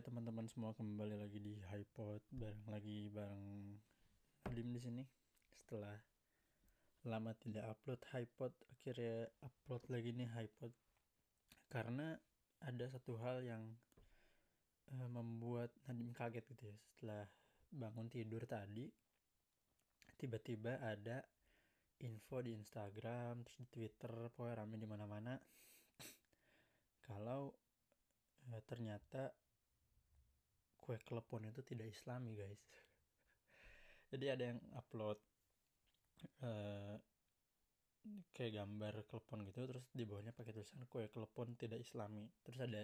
Hai 0.00 0.08
teman-teman 0.08 0.48
semua 0.48 0.72
kembali 0.72 1.12
lagi 1.12 1.36
di 1.44 1.60
HiPod 1.60 2.24
bareng 2.32 2.72
lagi 2.72 3.12
bareng 3.12 3.44
Adim 4.48 4.72
di 4.72 4.80
sini. 4.80 5.04
Setelah 5.52 5.92
lama 7.04 7.36
tidak 7.36 7.68
upload 7.68 8.00
HiPod, 8.08 8.48
akhirnya 8.72 9.28
upload 9.44 9.84
lagi 9.92 10.16
nih 10.16 10.24
HiPod. 10.32 10.72
Karena 11.68 12.16
ada 12.64 12.84
satu 12.88 13.20
hal 13.20 13.44
yang 13.44 13.60
uh, 14.96 15.04
membuat 15.12 15.68
Nadim 15.84 16.16
kaget 16.16 16.48
gitu 16.48 16.72
ya. 16.72 16.76
Setelah 16.80 17.28
bangun 17.68 18.08
tidur 18.08 18.48
tadi, 18.48 18.88
tiba-tiba 20.16 20.80
ada 20.80 21.20
info 22.00 22.40
di 22.40 22.56
Instagram, 22.56 23.44
terus 23.44 23.58
di 23.60 23.68
Twitter, 23.68 24.32
pokoknya 24.32 24.64
rame 24.64 24.80
di 24.80 24.88
mana-mana. 24.88 25.36
Kalau 27.04 27.52
uh, 28.48 28.62
ternyata 28.64 29.49
kue 30.80 30.96
klepon 31.04 31.46
itu 31.46 31.60
tidak 31.62 31.92
islami 31.92 32.34
guys. 32.34 32.60
Jadi 34.10 34.26
ada 34.26 34.44
yang 34.50 34.60
upload 34.74 35.18
uh, 36.42 36.96
kayak 38.32 38.64
gambar 38.64 39.04
klepon 39.06 39.44
gitu 39.46 39.68
terus 39.68 39.84
di 39.92 40.08
bawahnya 40.08 40.32
pakai 40.32 40.56
tulisan 40.56 40.82
kue 40.88 41.06
klepon 41.12 41.54
tidak 41.54 41.84
islami. 41.84 42.26
Terus 42.42 42.58
ada 42.64 42.82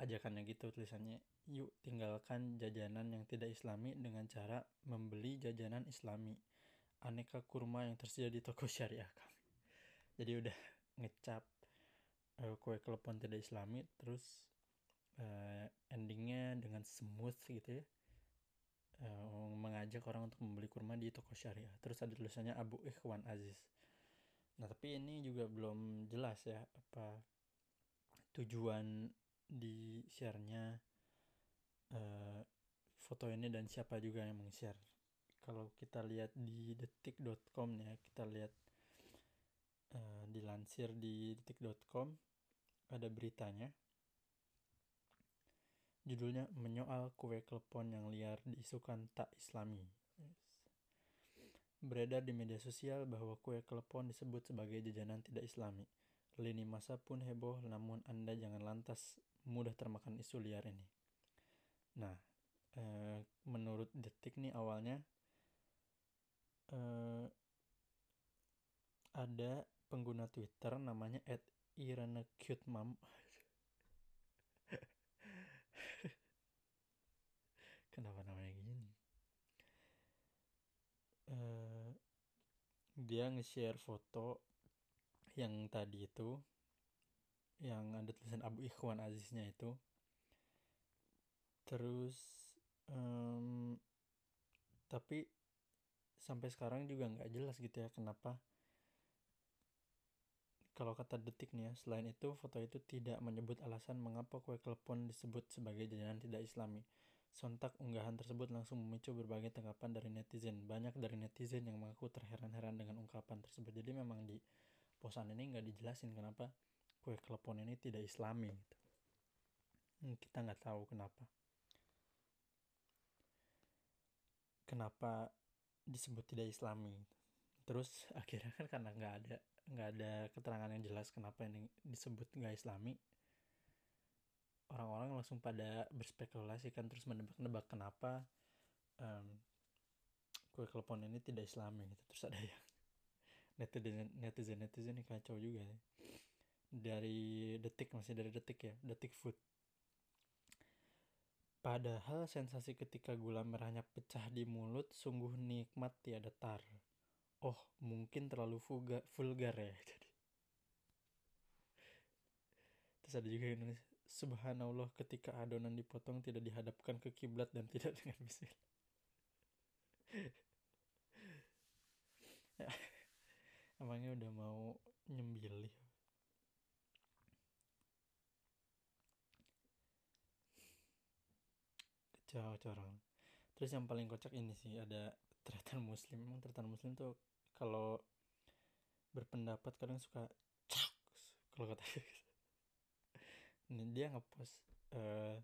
ajakannya 0.00 0.46
gitu 0.46 0.72
tulisannya 0.72 1.18
yuk 1.48 1.72
tinggalkan 1.80 2.60
jajanan 2.60 3.08
yang 3.12 3.24
tidak 3.24 3.52
islami 3.52 3.96
dengan 3.98 4.24
cara 4.30 4.62
membeli 4.88 5.42
jajanan 5.42 5.84
islami. 5.90 6.38
Aneka 7.04 7.44
kurma 7.44 7.84
yang 7.84 8.00
tersedia 8.00 8.32
di 8.32 8.40
toko 8.40 8.64
syariah 8.64 9.06
kami. 9.12 9.36
Jadi 10.16 10.32
udah 10.32 10.56
ngecap 11.04 11.44
uh, 12.40 12.56
kue 12.56 12.80
klepon 12.80 13.20
tidak 13.20 13.44
islami 13.44 13.84
terus 14.00 14.24
dengan 15.16 15.65
smooth 16.86 17.36
gitu 17.44 17.82
ya. 17.82 17.84
Uh, 18.96 19.52
mengajak 19.60 20.00
orang 20.08 20.32
untuk 20.32 20.40
membeli 20.40 20.70
kurma 20.70 20.96
di 20.96 21.12
toko 21.12 21.36
syariah. 21.36 21.74
Terus 21.84 22.00
ada 22.00 22.16
tulisannya 22.16 22.56
Abu 22.56 22.80
Ikhwan 22.86 23.26
Aziz. 23.28 23.58
Nah 24.56 24.66
tapi 24.70 24.96
ini 24.96 25.20
juga 25.20 25.44
belum 25.50 26.08
jelas 26.08 26.40
ya 26.48 26.64
apa 26.64 27.20
tujuan 28.32 29.04
di 29.44 30.00
sharenya 30.08 30.80
uh, 31.92 32.40
foto 32.96 33.28
ini 33.28 33.52
dan 33.52 33.68
siapa 33.68 34.00
juga 34.00 34.24
yang 34.24 34.40
meng-share. 34.40 34.80
Kalau 35.44 35.70
kita 35.76 36.02
lihat 36.02 36.32
di 36.34 36.72
detik.com 36.74 37.70
ya 37.78 37.92
kita 38.00 38.24
lihat 38.26 38.52
uh, 39.94 40.24
dilansir 40.26 40.90
di 40.96 41.36
detik.com 41.36 42.10
ada 42.90 43.06
beritanya 43.10 43.70
Judulnya 46.06 46.46
menyoal 46.54 47.10
kue 47.18 47.42
klepon 47.42 47.90
yang 47.90 48.06
liar 48.06 48.38
diisukan 48.46 49.10
tak 49.10 49.26
islami. 49.34 49.82
Yes. 50.22 50.38
Beredar 51.82 52.22
di 52.22 52.30
media 52.30 52.62
sosial 52.62 53.10
bahwa 53.10 53.34
kue 53.42 53.58
klepon 53.66 54.06
disebut 54.06 54.46
sebagai 54.46 54.78
jajanan 54.86 55.18
tidak 55.26 55.50
islami. 55.50 55.82
Lini 56.38 56.62
masa 56.62 56.94
pun 56.94 57.26
heboh 57.26 57.58
namun 57.66 58.06
Anda 58.06 58.38
jangan 58.38 58.62
lantas 58.62 59.18
mudah 59.50 59.74
termakan 59.74 60.14
isu 60.22 60.38
liar 60.38 60.62
ini. 60.70 60.86
Nah, 61.98 62.14
eh, 62.78 63.18
menurut 63.50 63.90
detik 63.90 64.38
nih 64.38 64.54
awalnya 64.54 65.02
eh, 66.70 67.26
ada 69.10 69.66
pengguna 69.90 70.30
Twitter 70.30 70.78
namanya 70.78 71.18
@irenecutmam 71.74 72.94
kenapa 77.96 78.20
namanya 78.28 78.52
gini 78.52 78.76
uh, 81.32 81.88
dia 83.06 83.30
nge-share 83.30 83.78
foto 83.78 84.42
yang 85.38 85.54
tadi 85.70 86.04
itu 86.04 86.36
yang 87.62 87.96
ada 87.96 88.12
tulisan 88.12 88.44
Abu 88.44 88.66
Ikhwan 88.66 89.00
Aziznya 89.00 89.46
itu 89.46 89.72
terus 91.64 92.16
um, 92.90 93.78
tapi 94.90 95.24
sampai 96.20 96.50
sekarang 96.50 96.90
juga 96.90 97.06
nggak 97.06 97.30
jelas 97.32 97.56
gitu 97.62 97.80
ya 97.80 97.88
kenapa 97.94 98.36
kalau 100.76 100.92
kata 100.92 101.16
detik 101.16 101.56
nih 101.56 101.72
ya, 101.72 101.74
selain 101.80 102.04
itu 102.04 102.36
foto 102.36 102.60
itu 102.60 102.76
tidak 102.84 103.16
menyebut 103.24 103.56
alasan 103.64 103.96
mengapa 103.96 104.44
kue 104.44 104.60
klepon 104.60 105.08
disebut 105.08 105.48
sebagai 105.48 105.88
jajanan 105.88 106.20
tidak 106.20 106.44
islami. 106.44 106.84
Sontak 107.36 107.76
unggahan 107.84 108.16
tersebut 108.16 108.48
langsung 108.48 108.80
memicu 108.80 109.12
berbagai 109.12 109.52
tanggapan 109.52 109.92
dari 109.92 110.08
netizen. 110.08 110.64
Banyak 110.64 110.96
dari 110.96 111.20
netizen 111.20 111.68
yang 111.68 111.76
mengaku 111.76 112.08
terheran-heran 112.08 112.80
dengan 112.80 112.96
ungkapan 112.96 113.44
tersebut. 113.44 113.76
Jadi 113.76 113.92
memang 113.92 114.24
di 114.24 114.40
posan 114.96 115.28
ini 115.36 115.52
nggak 115.52 115.68
dijelasin 115.68 116.16
kenapa 116.16 116.48
kue 117.04 117.12
klepon 117.20 117.60
ini 117.60 117.76
tidak 117.76 118.08
islami 118.08 118.56
gitu. 118.56 118.76
Hmm, 120.00 120.16
kita 120.16 120.48
nggak 120.48 120.64
tahu 120.64 120.88
kenapa. 120.88 121.22
Kenapa 124.64 125.28
disebut 125.84 126.24
tidak 126.24 126.48
islami. 126.48 127.04
Terus 127.68 128.08
akhirnya 128.20 128.48
kan 128.56 128.66
karena 128.72 128.90
nggak 128.96 129.12
ada 129.12 129.36
nggak 129.66 129.88
ada 129.92 130.12
keterangan 130.32 130.72
yang 130.72 130.82
jelas 130.88 131.12
kenapa 131.12 131.44
ini 131.44 131.68
disebut 131.84 132.32
nggak 132.38 132.54
islami 132.54 132.94
orang-orang 134.74 135.22
langsung 135.22 135.38
pada 135.38 135.86
berspekulasi 135.94 136.74
kan 136.74 136.90
terus 136.90 137.06
menebak-nebak 137.06 137.66
kenapa 137.70 138.26
um, 138.98 139.26
kue 140.56 140.66
klepon 140.66 141.04
ini 141.04 141.20
tidak 141.20 141.46
islami 141.46 141.86
gitu. 141.86 142.04
Terus 142.10 142.22
ada 142.32 142.38
yang 142.40 142.62
netizen 143.60 144.08
netizen 144.18 144.58
netizen 144.60 144.96
ini 144.96 145.04
kacau 145.06 145.36
juga 145.38 145.62
ya. 145.64 145.78
dari 146.66 147.56
detik 147.62 147.94
masih 147.94 148.12
dari 148.18 148.32
detik 148.34 148.58
ya 148.58 148.74
detik 148.82 149.14
food. 149.14 149.36
Padahal 151.62 152.30
sensasi 152.30 152.78
ketika 152.78 153.18
gula 153.18 153.42
merahnya 153.42 153.82
pecah 153.82 154.22
di 154.30 154.46
mulut 154.46 154.86
sungguh 154.94 155.34
nikmat 155.34 155.94
tiada 156.02 156.30
tar. 156.30 156.62
Oh 157.42 157.58
mungkin 157.82 158.30
terlalu 158.30 158.58
vulgar, 158.64 159.02
vulgar 159.14 159.54
ya 159.54 159.74
jadi. 159.90 160.08
Terus 163.02 163.14
ada 163.22 163.28
juga 163.30 163.46
yang 163.54 163.60
nulis 163.62 163.95
subhanallah 164.06 164.88
ketika 164.94 165.34
adonan 165.42 165.74
dipotong 165.74 166.22
tidak 166.22 166.42
dihadapkan 166.46 166.96
ke 167.02 167.10
kiblat 167.12 167.50
dan 167.50 167.66
tidak 167.66 167.92
dengan 167.98 168.16
bismillah 168.22 168.64
emangnya 173.82 174.16
udah 174.16 174.30
mau 174.32 174.72
nyembili 175.12 175.68
kacau 182.56 182.72
orang 182.72 182.94
terus 183.54 183.70
yang 183.72 183.88
paling 183.88 184.04
kocak 184.10 184.32
ini 184.36 184.52
sih 184.52 184.76
ada 184.76 185.14
tretan 185.46 185.80
muslim. 185.86 186.18
Emang 186.26 186.42
tretan 186.42 186.66
muslim 186.66 186.98
tuh 186.98 187.14
kalau 187.54 188.02
berpendapat 189.14 189.72
kadang 189.78 190.02
suka 190.02 190.26
cak 190.68 190.90
kalau 191.54 191.70
kata 191.70 191.84
dia 193.68 194.12
ngepost 194.12 194.54
uh, 194.94 195.36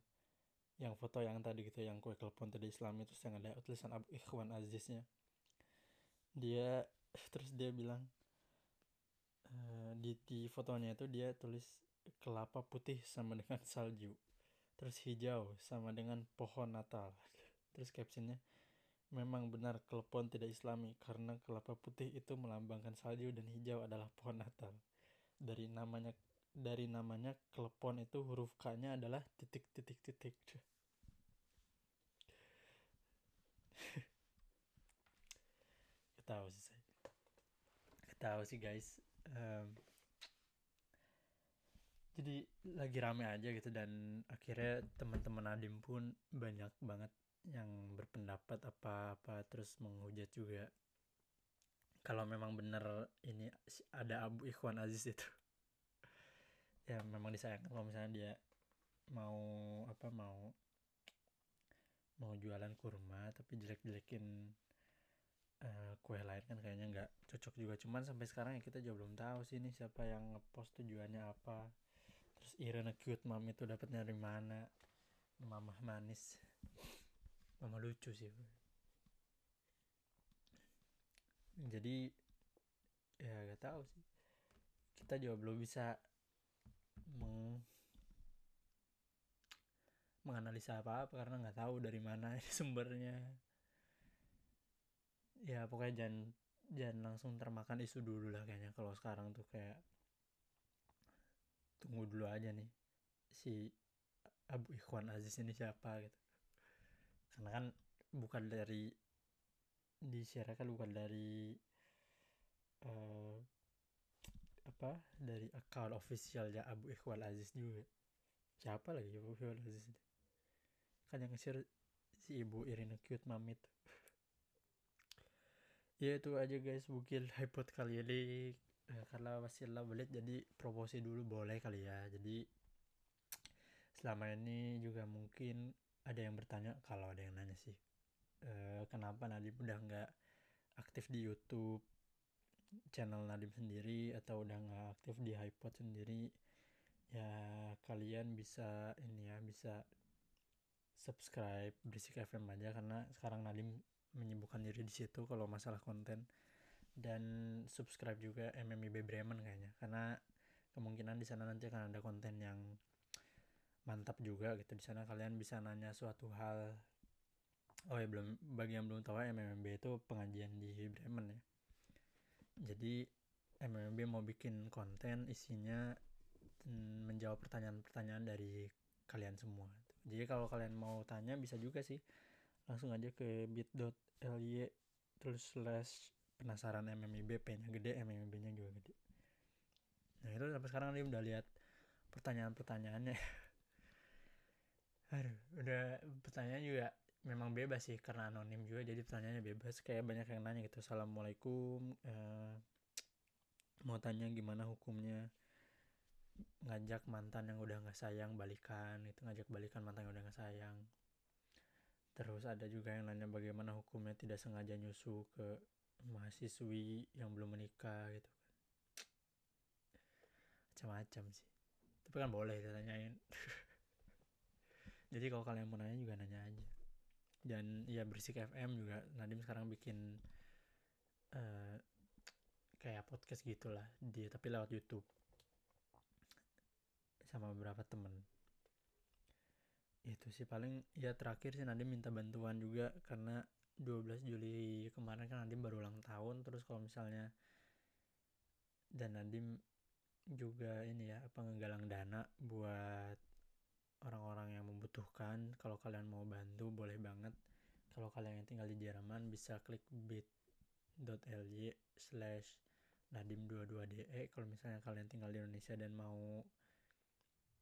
yang 0.78 0.94
foto 0.98 1.22
yang 1.22 1.38
tadi 1.42 1.66
gitu 1.66 1.82
yang 1.82 1.98
kue 2.02 2.14
telepon 2.14 2.50
tadi 2.50 2.70
Islam 2.70 3.02
itu 3.02 3.14
yang 3.22 3.38
ada 3.38 3.54
tulisan 3.62 3.90
Abu 3.94 4.06
Ikhwan 4.10 4.50
Aziznya 4.54 5.02
dia 6.32 6.86
terus 7.32 7.50
dia 7.54 7.70
bilang 7.70 8.02
uh, 9.50 9.92
di 9.98 10.16
di 10.26 10.46
fotonya 10.50 10.94
itu 10.94 11.06
dia 11.10 11.34
tulis 11.34 11.66
kelapa 12.22 12.62
putih 12.66 12.98
sama 13.06 13.38
dengan 13.38 13.60
salju 13.72 14.14
terus 14.78 14.98
hijau 15.06 15.54
sama 15.62 15.94
dengan 15.94 16.26
pohon 16.34 16.74
Natal 16.74 17.14
terus 17.74 17.90
captionnya 17.94 18.40
Memang 19.12 19.52
benar 19.52 19.76
klepon 19.92 20.32
tidak 20.32 20.56
islami 20.56 20.96
karena 20.96 21.36
kelapa 21.44 21.76
putih 21.76 22.08
itu 22.16 22.32
melambangkan 22.32 22.96
salju 22.96 23.28
dan 23.28 23.44
hijau 23.52 23.84
adalah 23.84 24.08
pohon 24.16 24.40
Natal. 24.40 24.72
Dari 25.36 25.68
namanya 25.68 26.16
dari 26.52 26.84
namanya 26.84 27.32
klepon 27.56 28.04
itu 28.04 28.20
huruf 28.20 28.52
K-nya 28.60 29.00
adalah 29.00 29.24
titik 29.40 29.64
titik 29.72 29.98
titik. 30.04 30.36
Ketahu 36.20 36.46
sih 36.52 36.62
saya. 36.68 36.84
Ketahu 38.12 38.44
sih 38.44 38.60
guys. 38.60 39.00
Um, 39.32 39.72
jadi 42.12 42.44
lagi 42.76 42.98
rame 43.00 43.24
aja 43.24 43.48
gitu 43.48 43.72
dan 43.72 44.20
akhirnya 44.28 44.84
teman-teman 45.00 45.48
Adim 45.48 45.80
pun 45.80 46.12
banyak 46.28 46.68
banget 46.84 47.08
yang 47.48 47.66
berpendapat 47.96 48.60
apa-apa 48.62 49.42
terus 49.48 49.74
menghujat 49.82 50.28
juga 50.36 50.68
kalau 52.02 52.26
memang 52.26 52.54
benar 52.54 53.08
ini 53.26 53.50
ada 53.94 54.26
Abu 54.26 54.46
Ikhwan 54.46 54.78
Aziz 54.78 55.06
itu 55.08 55.26
ya 56.82 56.98
memang 57.06 57.30
disayangkan 57.30 57.70
kalau 57.70 57.86
misalnya 57.86 58.10
dia 58.10 58.32
mau 59.14 59.38
apa 59.86 60.08
mau 60.10 60.50
mau 62.22 62.32
jualan 62.38 62.70
kurma 62.78 63.34
tapi 63.34 63.58
jelek-jelekin 63.58 64.24
uh, 65.62 65.94
kue 66.02 66.20
lain 66.22 66.42
kan 66.46 66.58
kayaknya 66.58 66.86
nggak 66.90 67.10
cocok 67.34 67.54
juga. 67.58 67.74
Cuman 67.78 68.02
sampai 68.06 68.26
sekarang 68.28 68.52
ya 68.58 68.62
kita 68.62 68.82
juga 68.82 69.02
belum 69.02 69.14
tahu 69.18 69.38
sih 69.46 69.56
ini 69.58 69.70
siapa 69.74 70.06
yang 70.06 70.34
ngepost 70.34 70.74
tujuannya 70.78 71.22
apa. 71.22 71.70
Terus 72.42 72.54
Irena 72.58 72.92
cute 72.98 73.22
mom 73.26 73.42
itu 73.46 73.62
dapatnya 73.66 74.02
dari 74.02 74.18
mana? 74.18 74.66
Mama 75.42 75.74
manis. 75.82 76.38
Mama 77.62 77.78
lucu 77.78 78.10
sih. 78.10 78.34
Jadi 81.62 82.10
ya 83.22 83.34
gak 83.54 83.62
tahu 83.62 83.82
sih. 83.86 84.02
Kita 84.98 85.14
juga 85.18 85.38
belum 85.38 85.62
bisa 85.62 85.94
meng 87.18 87.60
menganalisa 90.22 90.78
apa-apa 90.78 91.18
karena 91.18 91.42
nggak 91.42 91.58
tahu 91.58 91.82
dari 91.82 91.98
mana 91.98 92.38
sumbernya. 92.56 93.18
Ya 95.42 95.66
pokoknya 95.66 96.06
jangan 96.06 96.16
jangan 96.70 96.98
langsung 97.02 97.34
termakan 97.36 97.82
isu 97.82 98.00
dulu 98.00 98.30
lah 98.30 98.46
kayaknya. 98.46 98.70
Kalau 98.72 98.94
sekarang 98.94 99.34
tuh 99.34 99.42
kayak 99.50 99.76
tunggu 101.82 102.06
dulu 102.06 102.30
aja 102.30 102.54
nih 102.54 102.70
si 103.34 103.66
Abu 104.52 104.70
Ikhwan 104.70 105.10
Aziz 105.10 105.34
ini 105.42 105.50
siapa 105.50 105.98
gitu. 105.98 106.20
Karena 107.34 107.50
kan 107.50 107.64
bukan 108.12 108.52
dari 108.52 108.92
di 110.02 110.22
kan 110.26 110.66
bukan 110.66 110.90
dari 110.90 111.54
uh, 112.86 113.38
apa? 114.66 114.98
Dari 115.18 115.50
account 115.54 115.94
officialnya 115.96 116.66
Abu 116.66 116.90
Ikhwan 116.90 117.22
Aziz 117.22 117.50
juga 117.54 117.82
siapa 118.58 118.94
lagi 118.94 119.10
Abu 119.14 119.34
Ikhwan 119.34 119.58
Aziz 119.58 119.84
kan 121.10 121.20
yang 121.20 121.28
nge-share 121.34 121.60
si 122.24 122.40
ibu 122.40 122.64
Irina 122.64 122.96
Cute 123.04 123.26
Mamit 123.28 123.60
ya 126.02 126.18
itu 126.18 126.34
aja 126.34 126.56
guys. 126.58 126.82
Mungkin 126.90 127.30
hypot 127.38 127.70
kali 127.70 128.02
ini 128.02 128.50
eh, 128.90 129.04
karena 129.14 129.38
masih 129.38 129.70
belit 129.86 130.10
jadi 130.10 130.42
promosi 130.58 130.98
dulu 130.98 131.22
boleh 131.22 131.62
kali 131.62 131.86
ya. 131.86 132.10
Jadi 132.10 132.42
selama 134.02 134.34
ini 134.34 134.82
juga 134.82 135.06
mungkin 135.06 135.70
ada 136.02 136.18
yang 136.18 136.34
bertanya 136.34 136.74
kalau 136.90 137.14
ada 137.14 137.22
yang 137.22 137.38
nanya 137.38 137.54
sih. 137.54 137.78
Eh, 138.42 138.82
kenapa 138.90 139.30
Nadim 139.30 139.54
udah 139.62 139.78
nggak 139.78 140.10
aktif 140.82 141.06
di 141.06 141.22
YouTube 141.22 141.78
channel 142.92 143.24
Nadim 143.24 143.52
sendiri 143.52 144.12
atau 144.16 144.44
udah 144.44 144.56
nggak 144.56 144.86
aktif 144.98 145.16
di 145.20 145.32
Hypot 145.36 145.72
sendiri 145.76 146.28
ya 147.12 147.28
kalian 147.84 148.32
bisa 148.32 148.96
ini 149.04 149.28
ya 149.28 149.36
bisa 149.44 149.84
subscribe 150.96 151.76
Berisik 151.84 152.16
FM 152.16 152.48
aja 152.54 152.72
karena 152.72 153.04
sekarang 153.12 153.44
Nadim 153.44 153.68
menyibukkan 154.16 154.60
diri 154.62 154.84
di 154.84 154.92
situ 154.92 155.24
kalau 155.24 155.48
masalah 155.48 155.80
konten. 155.82 156.24
Dan 156.92 157.22
subscribe 157.72 158.20
juga 158.20 158.52
MMIB 158.52 159.00
Bremen 159.00 159.40
kayaknya 159.40 159.72
karena 159.80 160.12
kemungkinan 160.76 161.16
di 161.16 161.24
sana 161.24 161.48
nanti 161.48 161.72
akan 161.72 161.88
ada 161.88 162.04
konten 162.04 162.36
yang 162.36 162.60
mantap 163.88 164.20
juga 164.20 164.52
gitu. 164.60 164.76
Di 164.76 164.84
sana 164.84 165.08
kalian 165.08 165.40
bisa 165.40 165.56
nanya 165.64 165.96
suatu 165.96 166.28
hal. 166.36 166.76
Oh 167.88 167.96
ya 167.96 168.06
belum 168.06 168.36
bagi 168.54 168.76
yang 168.76 168.86
belum 168.86 169.00
tahu 169.00 169.24
MMB 169.24 169.66
itu 169.80 169.90
pengajian 170.04 170.52
di 170.60 170.70
Bremen 170.92 171.32
ya 171.32 171.38
jadi 172.58 173.06
MMB 173.62 173.98
mau 174.10 174.20
bikin 174.20 174.68
konten 174.68 175.30
isinya 175.30 175.94
mm, 176.66 177.08
menjawab 177.08 177.38
pertanyaan-pertanyaan 177.40 178.26
dari 178.26 178.66
kalian 179.06 179.38
semua 179.38 179.70
jadi 180.02 180.26
kalau 180.26 180.50
kalian 180.50 180.74
mau 180.74 181.06
tanya 181.06 181.38
bisa 181.38 181.54
juga 181.58 181.82
sih. 181.86 181.98
Langsung 182.66 182.90
aja 182.90 183.10
ke 183.14 183.46
bit.ly 183.50 184.66
terus 185.22 185.54
slash 185.54 186.10
penasaran 186.34 186.90
MMIB 186.90 187.38
P 187.38 187.54
nya 187.54 187.70
gede 187.70 187.94
MMIB 188.02 188.34
nya 188.42 188.50
juga 188.50 188.70
gede. 188.82 188.94
Nah 190.26 190.30
itu 190.34 190.46
sampai 190.50 190.68
sekarang 190.70 190.90
nih 190.94 191.04
udah 191.06 191.22
lihat 191.22 191.46
pertanyaan-pertanyaannya. 192.10 193.14
Aduh 195.14 195.38
udah 195.62 196.02
pertanyaan 196.26 196.62
juga 196.66 196.86
memang 197.22 197.54
bebas 197.54 197.86
sih 197.86 197.98
karena 198.02 198.30
anonim 198.30 198.66
juga 198.66 198.82
jadi 198.82 198.98
pertanyaannya 199.02 199.42
bebas. 199.42 199.78
Kayak 199.82 200.06
banyak 200.06 200.26
yang 200.30 200.42
nanya 200.42 200.60
gitu 200.66 200.82
assalamualaikum 200.82 201.94
eh, 202.02 202.54
mau 203.86 203.98
tanya 204.02 204.26
gimana 204.30 204.66
hukumnya? 204.66 205.30
Ngajak 206.66 207.06
mantan 207.06 207.50
yang 207.50 207.58
udah 207.62 207.78
nggak 207.82 207.98
sayang 207.98 208.34
balikan 208.34 209.02
itu 209.06 209.22
ngajak 209.22 209.46
balikan 209.46 209.86
mantan 209.86 210.06
yang 210.06 210.12
udah 210.14 210.22
nggak 210.26 210.38
sayang. 210.38 210.76
Terus 212.12 212.42
ada 212.44 212.66
juga 212.68 212.92
yang 212.92 213.08
nanya 213.08 213.30
bagaimana 213.30 213.72
hukumnya 213.72 214.12
tidak 214.18 214.42
sengaja 214.42 214.74
nyusu 214.76 215.24
ke 215.32 215.48
mahasiswi 216.10 217.06
yang 217.14 217.30
belum 217.30 217.54
menikah 217.54 218.10
gitu 218.10 218.26
kan. 218.26 218.46
Macam-macam 220.74 221.24
sih. 221.30 221.48
Tapi 222.02 222.16
kan 222.18 222.30
boleh 222.34 222.58
ditanyain. 222.58 223.14
Jadi 225.14 225.26
kalau 225.30 225.46
kalian 225.46 225.70
mau 225.70 225.78
nanya 225.78 225.94
juga 225.94 226.18
nanya 226.18 226.42
aja 226.42 226.81
dan 227.42 227.82
ya 227.90 228.06
berisik 228.06 228.38
FM 228.38 228.78
juga 228.78 229.02
Nadim 229.18 229.42
sekarang 229.42 229.66
bikin 229.66 230.14
uh, 231.34 231.76
kayak 232.78 233.06
podcast 233.06 233.42
gitulah 233.42 233.84
dia 233.98 234.30
tapi 234.30 234.50
lewat 234.50 234.70
YouTube. 234.70 235.06
Sama 237.26 237.50
beberapa 237.50 237.82
temen. 237.86 238.12
Itu 240.02 240.30
sih 240.34 240.46
paling 240.46 240.82
ya 240.98 241.14
terakhir 241.14 241.58
sih 241.58 241.66
Nadim 241.66 241.90
minta 241.90 242.10
bantuan 242.10 242.58
juga 242.58 242.90
karena 243.06 243.42
12 243.78 244.22
Juli 244.26 244.90
kemarin 244.94 245.26
kan 245.26 245.46
Nadim 245.46 245.62
baru 245.62 245.82
ulang 245.82 245.98
tahun 246.06 246.46
terus 246.46 246.62
kalau 246.66 246.82
misalnya 246.82 247.30
dan 248.92 249.16
Nadim 249.16 249.56
juga 250.22 250.86
ini 250.86 251.10
ya 251.10 251.18
apa 251.18 251.42
ngegalang 251.42 251.90
dana 251.90 252.22
buat 252.38 253.18
orang-orang 254.06 254.58
yang 254.58 254.64
membutuhkan 254.66 255.54
kalau 255.58 255.78
kalian 255.78 256.06
mau 256.10 256.26
bantu 256.26 256.70
boleh 256.72 256.98
banget. 256.98 257.34
Kalau 257.92 258.08
kalian 258.08 258.40
yang 258.40 258.48
tinggal 258.48 258.68
di 258.68 258.76
Jerman 258.80 259.28
bisa 259.28 259.60
klik 259.60 259.84
bit.ly 259.92 261.70
slash 261.92 262.48
nadim22de. 263.12 264.32
Kalau 264.32 264.48
misalnya 264.48 264.80
kalian 264.80 265.06
tinggal 265.12 265.28
di 265.28 265.38
Indonesia 265.38 265.76
dan 265.76 265.92
mau 265.92 266.40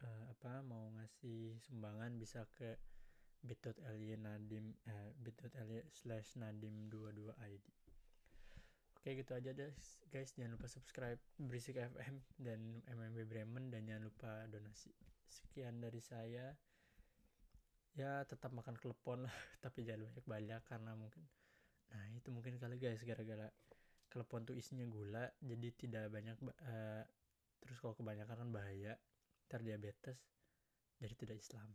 uh, 0.07 0.25
apa 0.31 0.63
mau 0.63 0.87
ngasih 0.97 1.59
sumbangan 1.67 2.15
bisa 2.17 2.47
ke 2.55 2.79
bit.ly 3.43 4.15
nadim 4.21 4.77
uh, 4.87 5.11
bit.ly 5.19 5.83
slash 5.91 6.37
nadim 6.39 6.93
22 6.93 7.33
id 7.33 7.65
Oke 9.01 9.17
gitu 9.17 9.33
aja 9.33 9.57
deh 9.57 9.73
guys. 10.13 10.31
Jangan 10.37 10.61
lupa 10.61 10.69
subscribe 10.69 11.17
Berisik 11.41 11.81
FM 11.81 12.21
dan 12.37 12.85
MMB 12.85 13.25
Bremen 13.25 13.73
dan 13.73 13.89
jangan 13.89 14.13
lupa 14.13 14.45
donasi 14.53 14.93
sekian 15.31 15.79
dari 15.79 16.03
saya. 16.03 16.53
Ya 17.95 18.23
tetap 18.27 18.55
makan 18.55 18.79
klepon 18.79 19.27
lah 19.27 19.35
tapi 19.65 19.83
jangan 19.83 20.11
banyak-banyak 20.11 20.63
karena 20.67 20.93
mungkin 20.95 21.27
nah 21.91 22.07
itu 22.15 22.31
mungkin 22.31 22.55
kali 22.55 22.79
guys 22.79 23.03
gara-gara 23.03 23.51
klepon 24.07 24.47
tuh 24.47 24.55
isinya 24.55 24.87
gula 24.87 25.27
jadi 25.43 25.69
tidak 25.75 26.07
banyak 26.07 26.39
uh, 26.39 27.03
terus 27.59 27.79
kalau 27.83 27.99
kebanyakan 27.99 28.47
kan 28.47 28.49
bahaya 28.55 28.95
terdiabetes 29.51 30.23
jadi 31.03 31.15
tidak 31.19 31.43
islami 31.43 31.75